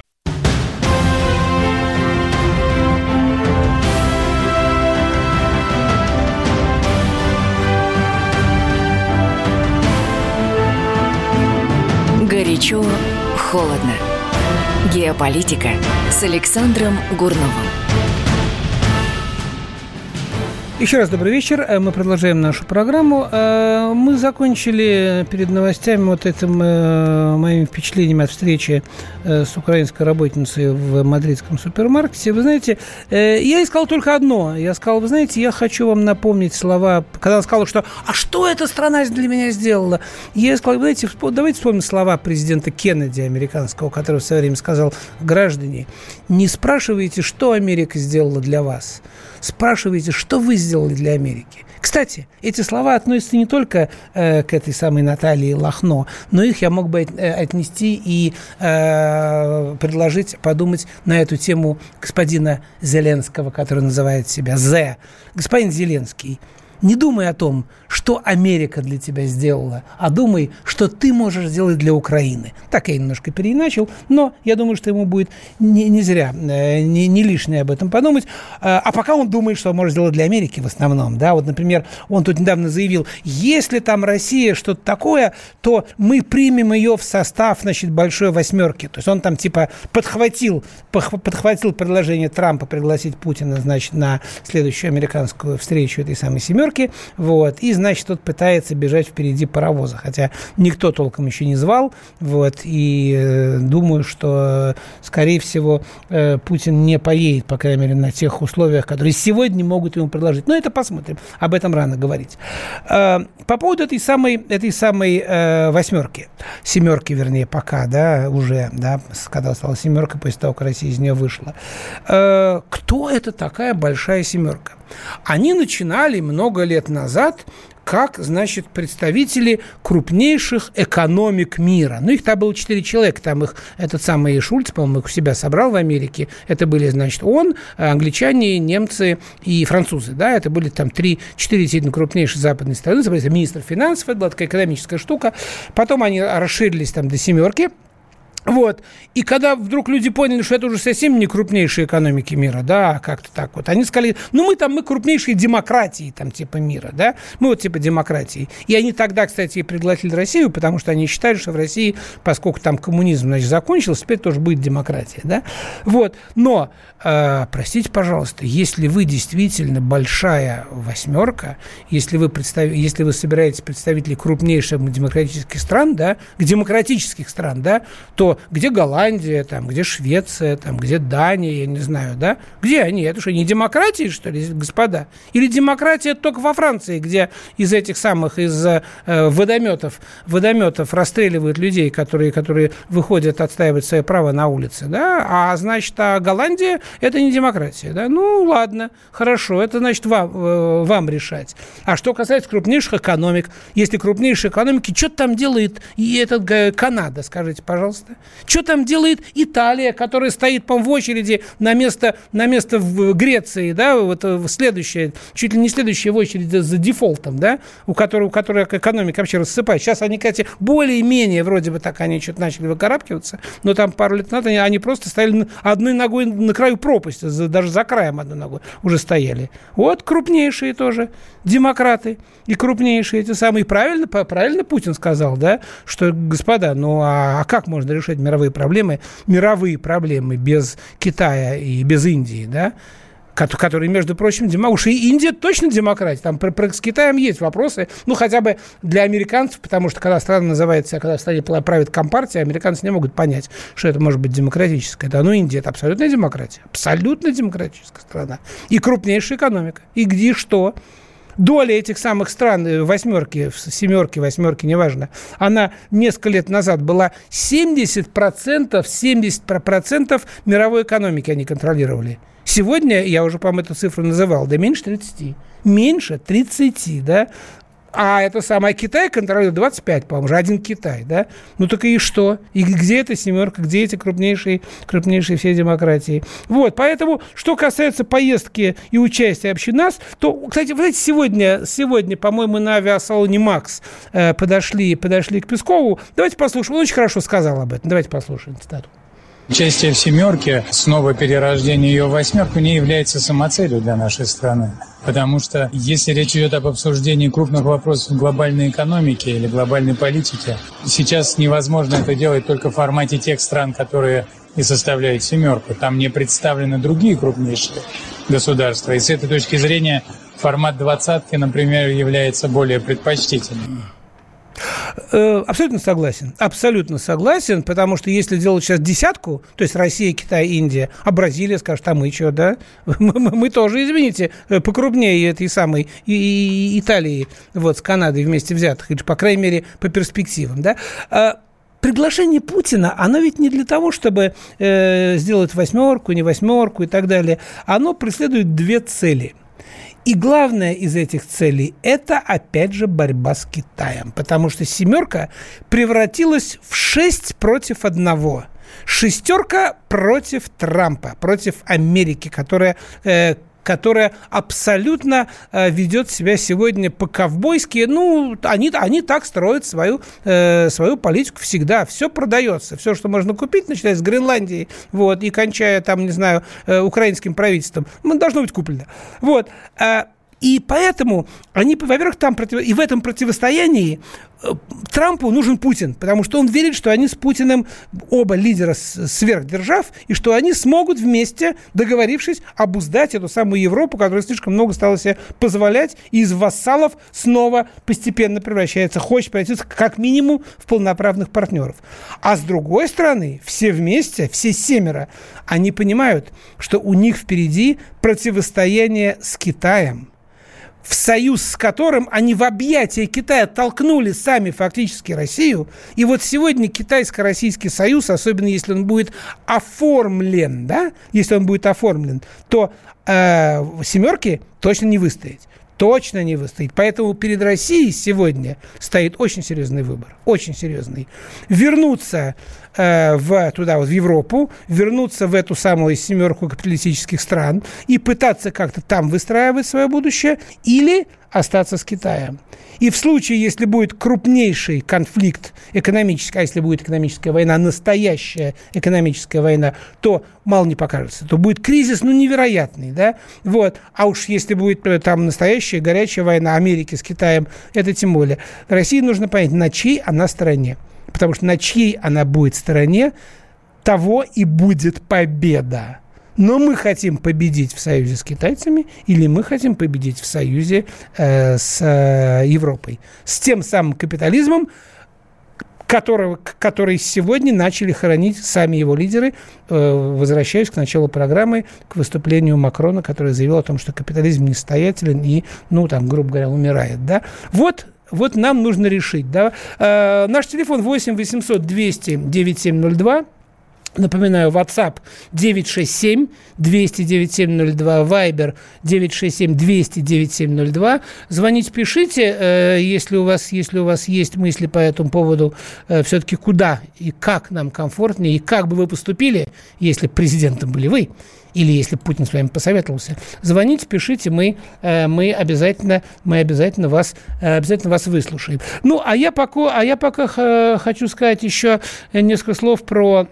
[12.61, 12.85] Горячо,
[13.39, 13.95] холодно.
[14.93, 15.69] Геополитика
[16.11, 17.80] с Александром Гурновым.
[20.81, 21.61] Еще раз добрый вечер.
[21.61, 23.27] Э, мы продолжаем нашу программу.
[23.31, 28.81] Э, мы закончили перед новостями вот этим э, моими впечатлениями от встречи
[29.23, 32.31] с украинской работницей в мадридском супермаркете.
[32.31, 32.79] Вы знаете,
[33.11, 34.57] я искал только одно.
[34.57, 38.49] Я сказал, вы знаете, я хочу вам напомнить слова, когда она сказала, что «А что
[38.49, 39.99] эта страна для меня сделала?»
[40.33, 44.91] Я сказал, вы знаете, давайте вспомним слова президента Кеннеди американского, который в свое время сказал
[45.19, 45.85] «Граждане,
[46.27, 49.03] не спрашивайте, что Америка сделала для вас»
[49.41, 51.65] спрашиваете, что вы сделали для Америки.
[51.81, 56.69] Кстати, эти слова относятся не только э, к этой самой Наталье Лохно, но их я
[56.69, 64.29] мог бы э, отнести и э, предложить подумать на эту тему господина Зеленского, который называет
[64.29, 64.97] себя Зе.
[65.33, 66.39] Господин Зеленский,
[66.81, 71.77] Не думай о том, что Америка для тебя сделала, а думай, что ты можешь сделать
[71.77, 72.53] для Украины.
[72.69, 77.07] Так я немножко переиначил, но я думаю, что ему будет не, не зря, э, не,
[77.07, 78.25] не лишнее об этом подумать.
[78.61, 81.17] А, а пока он думает, что может сделать для Америки в основном.
[81.17, 81.33] Да?
[81.33, 86.95] Вот, например, он тут недавно заявил, если там Россия что-то такое, то мы примем ее
[86.95, 88.87] в состав значит, большой восьмерки.
[88.87, 95.57] То есть он там типа подхватил, подхватил предложение Трампа пригласить Путина значит, на следующую американскую
[95.57, 96.70] встречу этой самой семерки.
[97.17, 102.61] Вот, и значит, тот пытается бежать впереди паровоза, хотя никто толком еще не звал, вот,
[102.63, 108.41] и э, думаю, что, скорее всего, э, Путин не поедет, по крайней мере, на тех
[108.41, 110.47] условиях, которые сегодня могут ему предложить.
[110.47, 112.37] Но это посмотрим, об этом рано говорить.
[112.89, 116.29] Э, по поводу этой самой, этой самой восьмерки,
[116.63, 121.13] семерки, вернее, пока, да, уже, да, когда стала семерка, после того, как Россия из нее
[121.13, 121.53] вышла.
[122.05, 124.73] Кто это такая большая семерка?
[125.25, 127.45] Они начинали много лет назад
[127.83, 131.99] как, значит, представители крупнейших экономик мира.
[132.01, 135.33] Ну, их там было четыре человека, там их этот самый Шульц, по-моему, их у себя
[135.33, 136.27] собрал в Америке.
[136.47, 142.41] Это были, значит, он, англичане, немцы и французы, да, это были там три-четыре действительно крупнейшие
[142.41, 145.33] западные страны, министр финансов, это была такая экономическая штука.
[145.73, 147.69] Потом они расширились там до семерки,
[148.45, 148.81] вот.
[149.13, 153.29] И когда вдруг люди поняли, что это уже совсем не крупнейшие экономики мира, да, как-то
[153.33, 157.49] так вот, они сказали, ну, мы там, мы крупнейшие демократии, там, типа мира, да, мы
[157.49, 158.49] вот типа демократии.
[158.67, 162.59] И они тогда, кстати, и пригласили Россию, потому что они считали, что в России, поскольку
[162.59, 165.43] там коммунизм, значит, закончился, теперь тоже будет демократия, да.
[165.85, 166.15] Вот.
[166.35, 166.71] Но,
[167.03, 171.57] э, простите, пожалуйста, если вы действительно большая восьмерка,
[171.89, 172.71] если вы, представ...
[172.71, 177.83] если вы собираетесь представителей крупнейших демократических стран, да, демократических стран, да,
[178.15, 182.37] то где Голландия, там, где Швеция, там, где Дания, я не знаю, да?
[182.61, 183.03] Где они?
[183.03, 185.07] Это что, не демократии, что ли, господа?
[185.33, 191.89] Или демократия только во Франции, где из этих самых, из э, водометов, водометов расстреливают людей,
[191.89, 195.25] которые, которые выходят отстаивать свои права на улице, да?
[195.27, 198.09] А значит, а Голландия– это не демократия, да?
[198.09, 201.55] Ну, ладно, хорошо, это значит вам, э, вам решать.
[201.85, 207.23] А что касается крупнейших экономик, если крупнейшие экономики, что там делает и этот э, Канада,
[207.23, 208.15] скажите, пожалуйста?
[208.45, 213.71] Что там делает Италия, которая стоит, по в очереди на место, на место в Греции,
[213.71, 218.23] да, вот э, следующее, чуть ли не следующее в очереди за дефолтом, да, у которой,
[218.23, 219.81] у которой экономика вообще рассыпает.
[219.81, 224.31] Сейчас они, кстати, более-менее вроде бы так они что-то начали выкарабкиваться, но там пару лет
[224.31, 228.37] назад они, они просто стояли одной ногой на краю пропасти, за, даже за краем одной
[228.37, 229.49] ногой уже стояли.
[229.75, 231.09] Вот крупнейшие тоже
[231.43, 233.65] демократы и крупнейшие эти самые.
[233.65, 238.99] Правильно, правильно Путин сказал, да, что, господа, ну а, а как можно решать мировые проблемы,
[239.27, 242.73] мировые проблемы без Китая и без Индии, да,
[243.33, 244.73] которые, между прочим, демократии.
[244.73, 246.21] Уж и Индия точно демократия.
[246.21, 247.87] Там про, про, с Китаем есть вопросы.
[248.05, 252.41] Ну, хотя бы для американцев, потому что когда страна называется, когда в стране правит компартия,
[252.41, 255.07] американцы не могут понять, что это может быть демократическое.
[255.07, 256.61] Да, ну, Индия– это абсолютная демократия.
[256.65, 258.39] Абсолютно демократическая страна.
[258.69, 259.81] И крупнейшая экономика.
[259.95, 260.75] И где что?
[261.41, 268.85] Доля этих самых стран, э, восьмерки, семерки, восьмерки, неважно, она несколько лет назад была 70%,
[268.85, 272.19] 70% мировой экономики они контролировали.
[272.43, 275.35] Сегодня, я уже, по-моему, эту цифру называл, да меньше 30.
[275.63, 277.27] Меньше 30, да?
[277.93, 281.27] А это самое Китай контролирует 25, по-моему, уже один Китай, да?
[281.57, 282.39] Ну так и что?
[282.53, 286.23] И где эта семерка, где эти крупнейшие, крупнейшие все демократии?
[286.47, 292.15] Вот, поэтому, что касается поездки и участия вообще нас, то, кстати, вы знаете, сегодня, сегодня
[292.15, 293.81] по-моему, на авиасалоне «Макс»
[294.13, 295.99] э, подошли, подошли к Пескову.
[296.15, 296.77] Давайте послушаем.
[296.77, 297.89] Он очень хорошо сказал об этом.
[297.89, 298.89] Давайте послушаем цитату.
[299.51, 304.71] Участие в «семерке», снова перерождение ее в «восьмерку» не является самоцелью для нашей страны.
[305.03, 311.37] Потому что если речь идет об обсуждении крупных вопросов глобальной экономики или глобальной политики, сейчас
[311.37, 315.75] невозможно это делать только в формате тех стран, которые и составляют «семерку».
[315.75, 317.81] Там не представлены другие крупнейшие
[318.29, 318.93] государства.
[318.93, 320.01] И с этой точки зрения
[320.37, 323.83] формат двадцатки, например, является более предпочтительным.
[325.11, 326.33] Э, абсолютно согласен.
[326.37, 331.57] Абсолютно согласен, потому что если делать сейчас десятку, то есть Россия, Китай, Индия, а Бразилия
[331.57, 332.57] скажет, а мы что, да?
[332.85, 338.23] Мы, мы, мы тоже, извините, э, покрупнее этой самой и, и, Италии, вот, с Канадой
[338.23, 340.75] вместе взятых, или, по крайней мере, по перспективам, да?
[341.09, 341.39] А
[341.79, 347.07] приглашение Путина, оно ведь не для того, чтобы э, сделать восьмерку, не восьмерку и так
[347.07, 347.39] далее.
[347.65, 349.35] Оно преследует две цели–
[350.05, 354.11] и главное из этих целей– это, опять же, борьба с Китаем.
[354.11, 355.29] Потому что «семерка»
[355.69, 358.45] превратилась в шесть против одного.
[358.85, 367.85] Шестерка против Трампа, против Америки, которая э, которая абсолютно э, ведет себя сегодня по-ковбойски.
[367.87, 371.85] Ну, они, они так строят свою, э, свою политику всегда.
[371.85, 372.77] Все продается.
[372.77, 377.33] Все, что можно купить, начиная с Гренландии вот, и кончая, там, не знаю, э, украинским
[377.33, 378.85] правительством, должно быть куплено.
[379.21, 379.49] Вот.
[380.41, 382.61] И поэтому они, во-первых, там против...
[382.61, 383.99] и в этом противостоянии
[384.41, 384.47] э,
[384.91, 387.67] Трампу нужен Путин, потому что он верит, что они с Путиным
[388.09, 394.53] оба лидера сверхдержав, и что они смогут вместе, договорившись, обуздать эту самую Европу, которая слишком
[394.53, 400.65] много стала себе позволять, и из вассалов снова постепенно превращается, хочет превратиться как минимум в
[400.65, 401.75] полноправных партнеров.
[402.21, 405.07] А с другой стороны, все вместе, все семеро,
[405.45, 410.07] они понимают, что у них впереди противостояние с Китаем–
[410.83, 415.67] в союз с которым они в объятия Китая толкнули сами фактически Россию.
[415.95, 419.11] И вот сегодня китайско-российский союз, особенно если он будет
[419.45, 422.73] оформлен, да, если он будет оформлен, то
[423.05, 425.47] э, семерки точно не выстоять
[425.81, 426.73] точно не выстоит.
[426.75, 430.15] Поэтому перед Россией сегодня стоит очень серьезный выбор.
[430.25, 431.07] Очень серьезный.
[431.49, 432.35] Вернуться
[432.75, 438.51] э, в, туда, вот, в Европу, вернуться в эту самую семерку капиталистических стран и пытаться
[438.51, 442.39] как-то там выстраивать свое будущее или остаться с Китаем.
[442.79, 449.39] И в случае, если будет крупнейший конфликт экономический, а если будет экономическая война, настоящая экономическая
[449.39, 451.27] война, то мало не покажется.
[451.27, 453.15] То будет кризис, ну, невероятный, да?
[453.43, 453.79] Вот.
[453.93, 458.39] А уж если будет э, там настоящая горячая война Америки с Китаем, это тем более.
[458.67, 460.77] России нужно понять, на чьей она стороне.
[461.13, 463.13] Потому что на чьей она будет стороне,
[463.83, 465.99] того и будет победа.
[466.37, 470.85] Но мы хотим победить в союзе с китайцами или мы хотим победить в союзе
[471.17, 472.99] э, с э, Европой.
[473.25, 474.69] С тем самым капитализмом,
[475.91, 479.33] которого, который сегодня начали хоронить сами его лидеры.
[479.67, 485.21] Э, возвращаюсь к началу программы, к выступлению Макрона, который заявил о том, что капитализм несостоятелен
[485.21, 487.05] и, ну, там, грубо говоря, умирает.
[487.05, 487.23] Да?
[487.51, 489.31] Вот вот нам нужно решить.
[489.31, 489.53] Да?
[489.79, 493.25] Э, наш телефон 8 800 200 9702.
[493.97, 494.99] Напоминаю, WhatsApp
[495.33, 496.27] 967
[496.57, 501.01] 209 702, Viber 967 209 702.
[501.27, 505.53] Звоните, пишите, э, если у вас, если у вас есть мысли по этому поводу,
[505.89, 509.47] э, все-таки куда и как нам комфортнее, и как бы вы поступили,
[509.81, 511.09] если президентом были вы,
[511.53, 517.13] или если Путин с вами посоветовался, звоните, пишите, мы, э, мы, обязательно, мы обязательно, вас,
[517.41, 518.61] обязательно вас выслушаем.
[518.83, 521.81] Ну, а я пока, а я пока хочу сказать еще
[522.13, 523.27] несколько слов про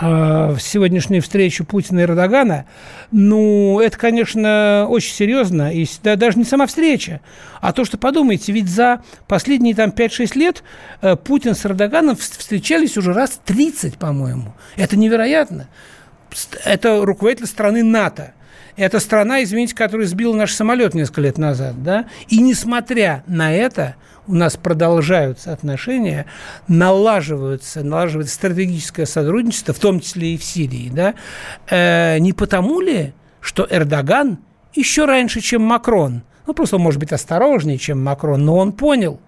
[0.00, 2.64] в сегодняшнюю встречу Путина и Эрдогана,
[3.10, 5.74] ну, это, конечно, очень серьезно.
[5.74, 7.20] И да, даже не сама встреча,
[7.60, 10.62] а то, что подумайте, ведь за последние там 5-6 лет
[11.02, 14.54] э, Путин с Эрдоганом встречались уже раз 30, по-моему.
[14.76, 15.68] Это невероятно.
[16.64, 18.32] Это руководитель страны НАТО.
[18.80, 22.06] Это страна, извините, которая сбила наш самолет несколько лет назад, да?
[22.28, 26.24] И несмотря на это, у нас продолжаются отношения,
[26.66, 31.14] налаживаются, налаживается стратегическое сотрудничество, в том числе и в Сирии, да,
[31.68, 33.12] э, не потому ли,
[33.42, 34.38] что Эрдоган
[34.72, 39.20] еще раньше, чем Макрон, ну, просто он может быть осторожнее, чем Макрон, но он понял,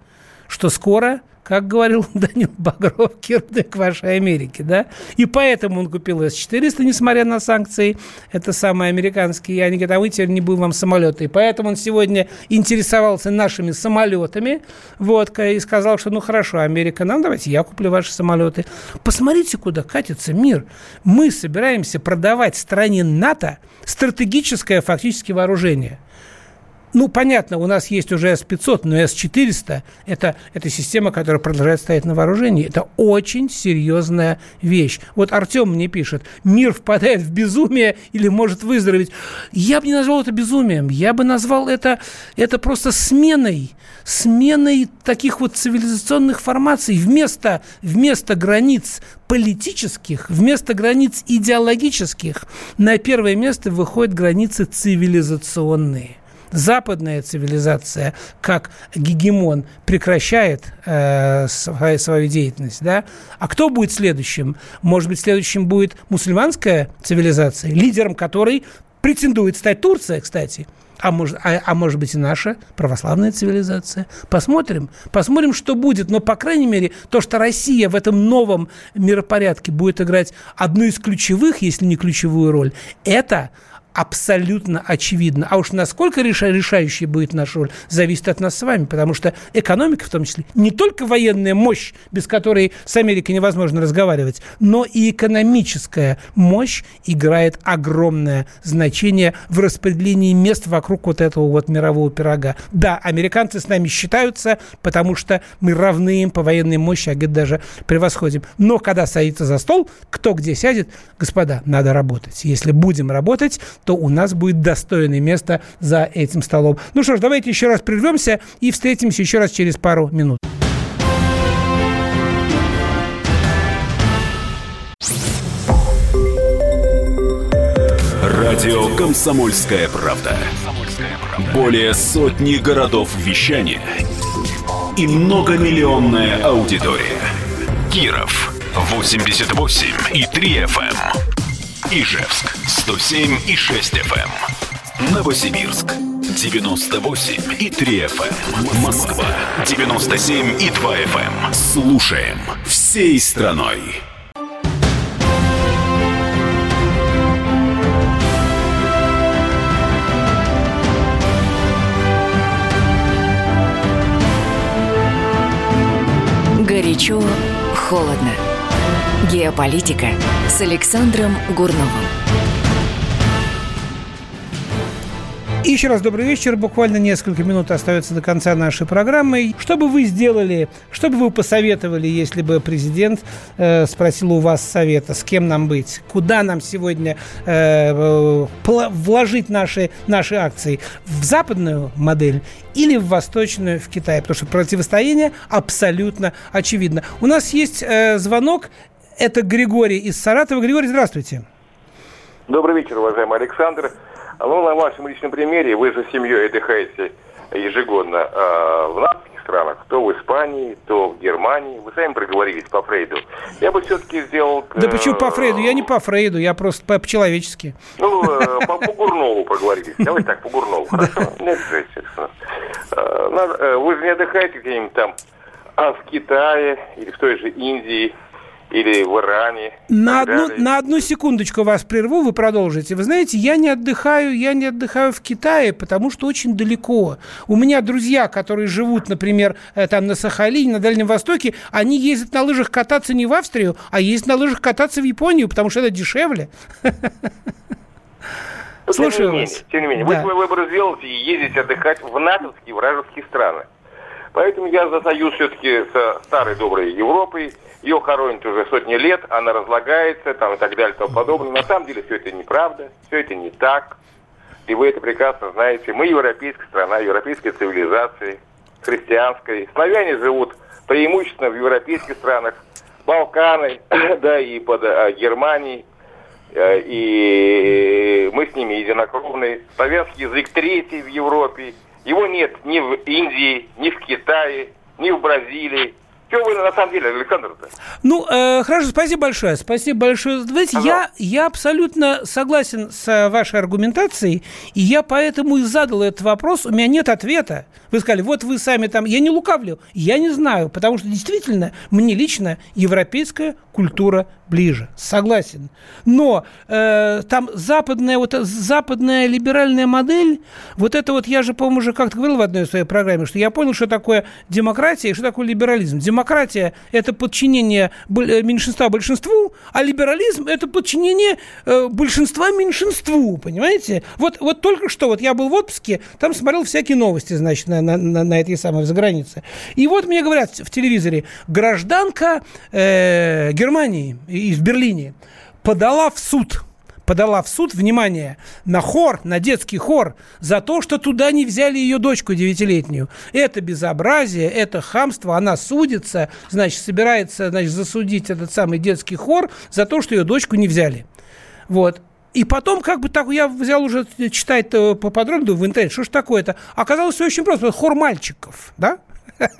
[0.48, 4.86] что скоро как говорил Данил Багров, кирдык вашей Америки, да?
[5.16, 7.96] И поэтому он купил С-400, несмотря на санкции,
[8.30, 11.24] это самые американские, и они говорят, а мы теперь не будем вам самолеты.
[11.24, 14.62] И поэтому он сегодня интересовался нашими самолетами,
[14.98, 18.64] вот, и сказал, что ну хорошо, Америка нам, давайте я куплю ваши самолеты.
[19.02, 20.64] Посмотрите, куда катится мир.
[21.04, 25.98] Мы собираемся продавать стране НАТО стратегическое фактически вооружение–
[26.94, 32.04] ну, понятно, у нас есть уже С-500, но С-400 это,– это система, которая продолжает стоять
[32.04, 32.66] на вооружении.
[32.66, 35.00] Это очень серьезная вещь.
[35.14, 39.10] Вот Артем мне пишет, мир впадает в безумие или может выздороветь.
[39.52, 40.88] Я бы не назвал это безумием.
[40.88, 41.98] Я бы назвал это,
[42.36, 43.72] это просто сменой,
[44.04, 46.96] сменой таких вот цивилизационных формаций.
[46.96, 52.44] Вместо, вместо границ политических, вместо границ идеологических
[52.76, 56.16] на первое место выходят границы цивилизационные
[56.52, 63.04] западная цивилизация как гегемон прекращает э, свою, деятельность, да,
[63.38, 64.56] а кто будет следующим?
[64.82, 68.64] Может быть, следующим будет мусульманская цивилизация, лидером которой
[69.00, 70.66] претендует стать Турция, кстати.
[71.02, 74.06] А может, а, а может быть и наша православная цивилизация.
[74.30, 74.88] Посмотрим.
[75.10, 76.10] Посмотрим, что будет.
[76.10, 81.00] Но, по крайней мере, то, что Россия в этом новом миропорядке будет играть одну из
[81.00, 82.72] ключевых, если не ключевую роль,
[83.04, 83.50] это
[83.94, 85.46] абсолютно очевидно.
[85.50, 90.04] А уж насколько решающей будет наша роль, зависит от нас с вами, потому что экономика
[90.04, 95.10] в том числе, не только военная мощь, без которой с Америкой невозможно разговаривать, но и
[95.10, 102.56] экономическая мощь играет огромное значение в распределении мест вокруг вот этого вот мирового пирога.
[102.72, 107.32] Да, американцы с нами считаются, потому что мы равны им по военной мощи, а где-то
[107.32, 108.42] даже превосходим.
[108.58, 110.88] Но когда садится за стол, кто где сядет,
[111.18, 112.44] господа, надо работать.
[112.44, 116.78] Если будем работать, то у нас будет достойное место за этим столом.
[116.94, 120.38] Ну что ж, давайте еще раз прервемся и встретимся еще раз через пару минут.
[128.22, 130.36] Радио «Комсомольская правда».
[131.54, 133.80] Более сотни городов вещания
[134.96, 137.18] и многомиллионная аудитория.
[137.90, 141.31] Киров 88 и 3 FM.
[141.94, 144.30] Ижевск 107 и 6 FM.
[144.98, 145.12] Эм.
[145.12, 148.34] Новосибирск 98 и 3 FM.
[148.54, 148.80] Эм.
[148.80, 149.26] Москва
[149.66, 151.46] 97 и 2 FM.
[151.48, 151.52] Эм.
[151.52, 154.00] Слушаем всей страной.
[166.66, 167.22] Горячо,
[167.76, 168.51] холодно.
[169.30, 170.08] Геополитика
[170.48, 171.86] с Александром Гурновым.
[175.64, 176.56] Еще раз добрый вечер.
[176.56, 179.54] Буквально несколько минут остается до конца нашей программы.
[179.58, 183.20] Что бы вы сделали, что бы вы посоветовали, если бы президент
[183.58, 187.16] э, спросил у вас совета, с кем нам быть, куда нам сегодня
[187.46, 190.80] э, вложить наши, наши акции?
[191.06, 192.42] В западную модель
[192.74, 194.20] или в восточную, в Китай?
[194.20, 197.04] Потому что противостояние абсолютно очевидно.
[197.20, 198.68] У нас есть э, звонок.
[199.18, 200.60] Это Григорий из Саратова.
[200.60, 201.42] Григорий, здравствуйте.
[202.48, 203.92] Добрый вечер, уважаемый Александр.
[204.38, 207.12] Ну, на вашем личном примере вы за семьей отдыхаете
[207.52, 211.78] ежегодно э, в нацких странах, то в Испании, то в Германии.
[211.78, 213.16] Вы сами проговорились по Фрейду.
[213.60, 214.64] Я бы все-таки сделал...
[214.74, 215.58] Э, да почему по Фрейду?
[215.58, 217.74] Я не по Фрейду, я просто по-человечески.
[217.98, 219.94] Ну, э, по, по Гурнову проговорились.
[219.98, 220.86] Давайте так, по Гурнову.
[220.86, 221.20] Хорошо?
[221.40, 222.30] Нет, естественно.
[222.96, 225.14] Э, э, вы же не отдыхаете где-нибудь там
[225.76, 228.14] а в Китае или в той же Индии,
[228.72, 229.72] или в Иране.
[229.88, 232.94] На одну, на одну секундочку вас прерву, вы продолжите.
[232.94, 237.18] Вы знаете, я не отдыхаю, я не отдыхаю в Китае, потому что очень далеко.
[237.48, 242.32] У меня друзья, которые живут, например, э, там на Сахалине, на Дальнем Востоке, они ездят
[242.32, 245.80] на лыжах кататься не в Австрию, а ездят на лыжах кататься в Японию, потому что
[245.80, 246.48] это дешевле.
[248.90, 249.64] Слушаю тем не вас.
[249.70, 250.16] тем не менее, да.
[250.16, 253.64] вы свой выбор сделаете и ездите отдыхать в натовские вражеские страны.
[254.32, 257.52] Поэтому я за союз все-таки со старой доброй Европой,
[257.82, 261.50] ее хоронят уже сотни лет, она разлагается, там и так далее, и тому подобное.
[261.50, 263.96] На самом деле все это неправда, все это не так.
[264.68, 265.92] И вы это прекрасно знаете.
[265.92, 268.38] Мы европейская страна, европейской цивилизации,
[268.82, 269.68] христианской.
[269.74, 270.56] Славяне живут
[270.86, 272.54] преимущественно в европейских странах,
[273.04, 273.80] Балканы,
[274.20, 275.84] да, и под а, Германией.
[276.54, 279.62] Э, и мы с ними единокровные.
[279.74, 281.74] Славянский язык третий в Европе.
[282.04, 284.68] Его нет ни в Индии, ни в Китае,
[284.98, 285.94] ни в Бразилии,
[286.32, 287.68] что вы на самом деле, Александр-то?
[288.02, 289.56] Ну, э, хорошо, спасибо большое.
[289.56, 290.40] Спасибо большое.
[290.40, 294.42] Знаете, я, я абсолютно согласен с вашей аргументацией,
[294.74, 296.64] и я поэтому и задал этот вопрос.
[296.64, 297.66] У меня нет ответа.
[297.90, 299.04] Вы сказали, вот вы сами там...
[299.04, 304.88] Я не лукавлю, я не знаю, потому что действительно мне лично европейская культура ближе.
[304.96, 305.70] Согласен.
[306.04, 310.42] Но э, там западная, вот западная либеральная модель,
[310.76, 313.50] вот это вот, я же, по-моему, уже как-то говорил в одной своей программе, что я
[313.50, 315.98] понял, что такое демократия и что такое либерализм.
[315.98, 316.21] Демократия–
[316.92, 324.02] это подчинение э, меньшинства большинству, а либерализм– это подчинение э, большинства меньшинству, понимаете?
[324.18, 327.80] Вот, вот только что, вот я был в отпуске, там смотрел всякие новости, значит, на,
[327.80, 329.42] на, на, на этой самой загранице.
[329.76, 335.14] И вот мне говорят в телевизоре, гражданка э, Германии и в Берлине
[335.62, 336.62] подала в суд
[337.12, 341.76] подала в суд, внимание, на хор, на детский хор, за то, что туда не взяли
[341.76, 343.10] ее дочку девятилетнюю.
[343.34, 349.84] Это безобразие, это хамство, она судится, значит, собирается, значит, засудить этот самый детский хор за
[349.84, 351.04] то, что ее дочку не взяли.
[351.68, 352.00] Вот.
[352.32, 356.56] И потом, как бы так, я взял уже читать поподробнее в интернете, что ж такое-то.
[356.74, 357.70] Оказалось, все очень просто.
[357.72, 359.00] Хор мальчиков, да?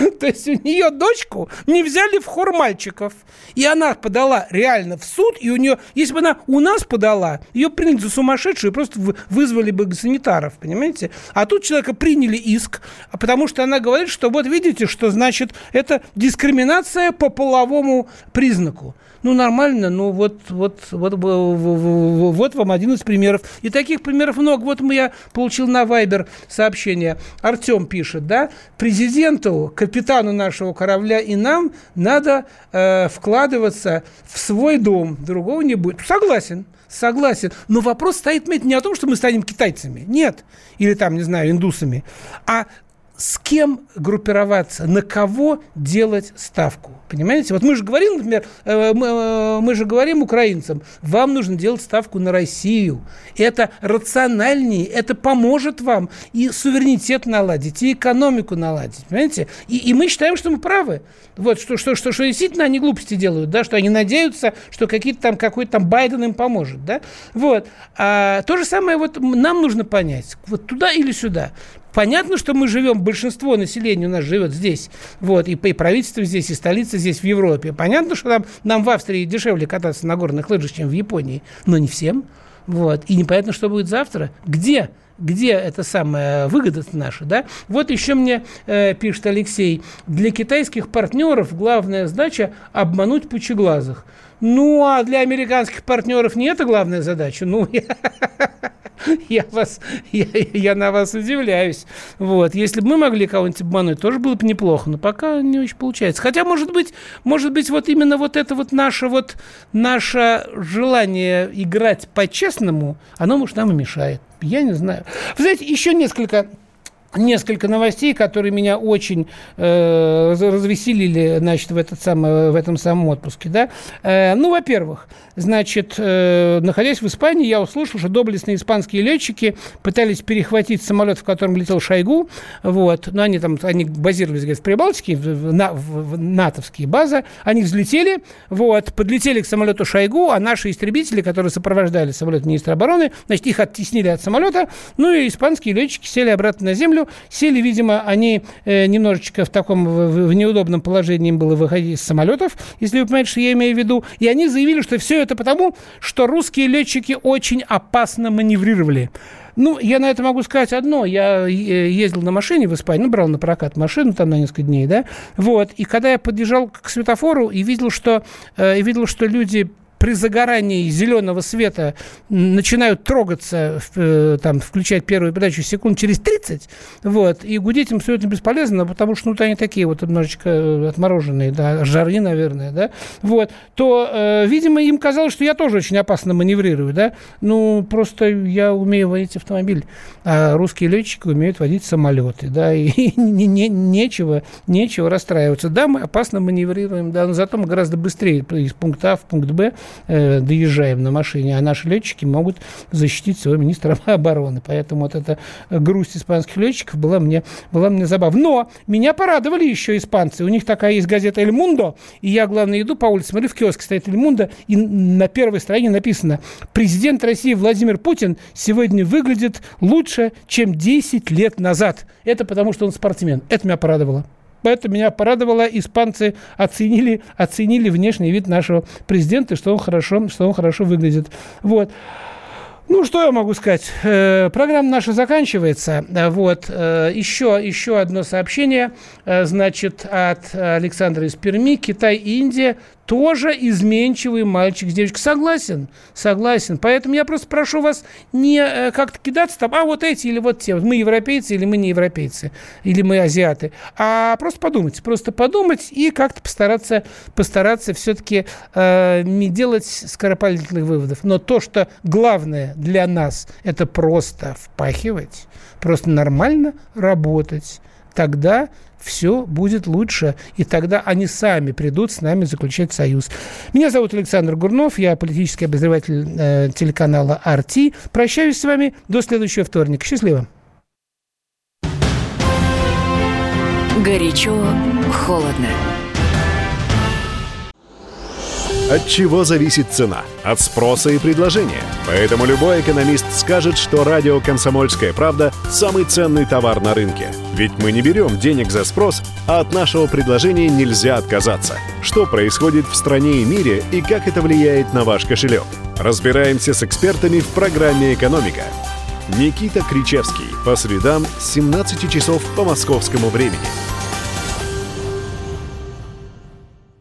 [0.20, 3.12] То есть у нее дочку не взяли в хор мальчиков.
[3.54, 7.40] И она подала реально в суд, и у нее, если бы она у нас подала,
[7.52, 11.10] ее приняли за сумасшедшую, просто вызвали бы санитаров, понимаете?
[11.34, 12.80] А тут человека приняли иск,
[13.12, 19.34] потому что она говорит, что вот видите, что значит это дискриминация по половому признаку ну,
[19.34, 23.42] нормально, ну, вот, вот, вот, вот вам один из примеров.
[23.62, 24.64] И таких примеров много.
[24.64, 27.16] Вот я получил на Вайбер сообщение.
[27.42, 35.16] Артем пишет, да, президенту, капитану нашего корабля и нам надо э, вкладываться в свой дом.
[35.20, 36.00] Другого не будет.
[36.06, 36.64] Согласен.
[36.88, 37.52] Согласен.
[37.68, 40.04] Но вопрос стоит не о том, что мы станем китайцами.
[40.06, 40.44] Нет.
[40.78, 42.04] Или там, не знаю, индусами.
[42.46, 42.66] А
[43.20, 46.92] с кем группироваться, на кого делать ставку.
[47.10, 47.52] Понимаете?
[47.52, 52.18] Вот мы же говорим, например, э, э, мы же говорим украинцам, вам нужно делать ставку
[52.18, 53.04] на Россию.
[53.36, 59.04] Это рациональнее, это поможет вам и суверенитет наладить, и экономику наладить.
[59.08, 59.48] Понимаете?
[59.68, 61.02] И, и мы считаем, что мы правы.
[61.36, 65.20] Вот, что, что, что, что действительно они глупости делают, да, что они надеются, что какие-то
[65.20, 67.00] там, какой-то там Байден им поможет, да.
[67.34, 67.66] Вот.
[67.98, 71.52] А, то же самое вот нам нужно понять, вот туда или сюда.
[71.92, 76.50] Понятно, что мы живем, большинство населения у нас живет здесь, вот, и, и правительство здесь,
[76.50, 77.72] и столица здесь, в Европе.
[77.72, 81.78] Понятно, что нам, нам в Австрии дешевле кататься на горных лыжах, чем в Японии, но
[81.78, 82.24] не всем.
[82.66, 83.04] Вот.
[83.08, 84.30] И непонятно, что будет завтра.
[84.46, 84.90] Где?
[85.20, 87.44] Где это самая выгода наша, да?
[87.68, 94.04] Вот еще мне э, пишет Алексей, для китайских партнеров главная задача обмануть пучеглазых.
[94.40, 97.44] Ну, а для американских партнеров не это главная задача.
[97.44, 97.68] Ну,
[99.28, 99.80] я, вас,
[100.12, 101.86] я, я на вас удивляюсь.
[102.18, 102.54] Вот.
[102.54, 104.88] Если бы мы могли кого-нибудь обмануть, тоже было бы неплохо.
[104.88, 106.22] Но пока не очень получается.
[106.22, 109.36] Хотя, может быть, может быть, вот именно вот это вот наше вот
[109.72, 114.20] наше желание играть по-честному, оно, может, нам и мешает.
[114.42, 115.04] Я не знаю.
[115.36, 116.46] Вы знаете, еще несколько
[117.14, 123.48] несколько новостей, которые меня очень э, развеселили, значит, в, этот самый, в этом самом отпуске,
[123.48, 123.68] да.
[124.02, 130.22] Э, ну, во-первых, значит, э, находясь в Испании, я услышал, что доблестные испанские летчики пытались
[130.22, 132.28] перехватить самолет, в котором летел Шойгу,
[132.62, 137.62] вот, но они там, они базировались, говорят, в Прибалтике, в, в, в натовские базы, они
[137.62, 138.18] взлетели,
[138.50, 143.58] вот, подлетели к самолету Шойгу, а наши истребители, которые сопровождали самолет министра обороны, значит, их
[143.58, 148.86] оттеснили от самолета, ну, и испанские летчики сели обратно на землю, сели, видимо, они э,
[148.86, 153.30] немножечко в таком, в, в неудобном положении им было выходить из самолетов, если вы понимаете,
[153.30, 157.16] что я имею в виду, и они заявили, что все это потому, что русские летчики
[157.22, 159.10] очень опасно маневрировали.
[159.56, 161.04] Ну, я на это могу сказать одно.
[161.04, 164.62] Я э, ездил на машине в Испанию, ну, брал на прокат машину там на несколько
[164.62, 165.04] дней, да,
[165.36, 165.72] вот.
[165.76, 168.22] И когда я подъезжал к светофору и видел, что,
[168.56, 169.70] э, видел, что люди
[170.00, 171.94] при загорании зеленого света
[172.30, 176.70] начинают трогаться, э, там, включать первую передачу секунд через 30,
[177.04, 181.52] вот, и гудеть им абсолютно бесполезно, потому что, ну, они такие вот немножечко э, отмороженные,
[181.52, 182.90] да, жары, наверное, да,
[183.20, 188.24] вот, то, э, видимо, им казалось, что я тоже очень опасно маневрирую, да, ну, просто
[188.24, 189.84] я умею водить автомобиль,
[190.24, 195.68] а русские летчики умеют водить самолеты, да, и не, не, нечего, нечего расстраиваться.
[195.68, 199.50] Да, мы опасно маневрируем, да, но зато мы гораздо быстрее из пункта А в пункт
[199.50, 199.72] Б
[200.06, 202.56] э, доезжаем на машине, а наши летчики могут
[202.90, 204.60] защитить своего министра обороны.
[204.64, 205.38] Поэтому вот эта
[205.70, 208.40] грусть испанских летчиков была мне, была мне забавна.
[208.40, 210.44] Но меня порадовали еще испанцы.
[210.44, 213.54] У них такая есть газета «Эль Мундо», и я, главное, иду по улице, смотрю, в
[213.54, 216.40] киоске стоит «Эль Мундо», и на первой стороне написано
[216.72, 222.06] «Президент России Владимир Путин сегодня выглядит лучше, чем 10 лет назад».
[222.24, 223.42] Это потому, что он спортсмен.
[223.48, 224.24] Это меня порадовало.
[224.62, 225.66] Это меня порадовало.
[225.66, 231.28] Испанцы оценили, оценили внешний вид нашего президента, что он хорошо, что он хорошо выглядит.
[231.62, 231.90] Вот.
[232.92, 233.88] Ну, что я могу сказать?
[234.02, 236.04] Э, программа наша заканчивается.
[236.30, 236.64] Вот.
[236.68, 238.90] Э, еще, еще одно сообщение,
[239.24, 241.76] э, значит, от Александра из Перми.
[241.76, 242.76] Китай и Индия
[243.10, 245.18] тоже изменчивый мальчик с девочкой.
[245.18, 246.78] Согласен, согласен.
[246.78, 250.60] Поэтому я просто прошу вас не э, как-то кидаться там, а вот эти или вот
[250.60, 250.76] те.
[250.76, 252.52] Мы европейцы или мы не европейцы,
[252.84, 253.72] или мы азиаты.
[253.98, 257.02] А просто подумать, просто подумать и как-то постараться,
[257.34, 258.46] постараться все-таки
[258.76, 261.24] э, не делать скоропалительных выводов.
[261.24, 265.48] Но то, что главное для нас, это просто впахивать,
[265.80, 267.80] просто нормально работать.
[268.14, 268.68] Тогда
[269.00, 273.28] все будет лучше, и тогда они сами придут с нами заключать союз.
[273.72, 277.94] Меня зовут Александр Гурнов, я политический обозреватель э, телеканала «Арти».
[278.12, 280.04] Прощаюсь с вами до следующего вторника.
[280.04, 280.46] Счастливо!
[284.04, 284.56] Горячо,
[285.12, 285.68] холодно.
[288.90, 290.24] От чего зависит цена?
[290.42, 291.80] От спроса и предложения.
[292.08, 297.32] Поэтому любой экономист скажет, что радио «Комсомольская правда»– самый ценный товар на рынке.
[297.54, 301.78] Ведь мы не берем денег за спрос, а от нашего предложения нельзя отказаться.
[302.02, 305.62] Что происходит в стране и мире и как это влияет на ваш кошелек?
[305.96, 308.64] Разбираемся с экспертами в программе «Экономика».
[309.38, 310.48] Никита Кричевский.
[310.64, 313.68] По средам с 17 часов по московскому времени.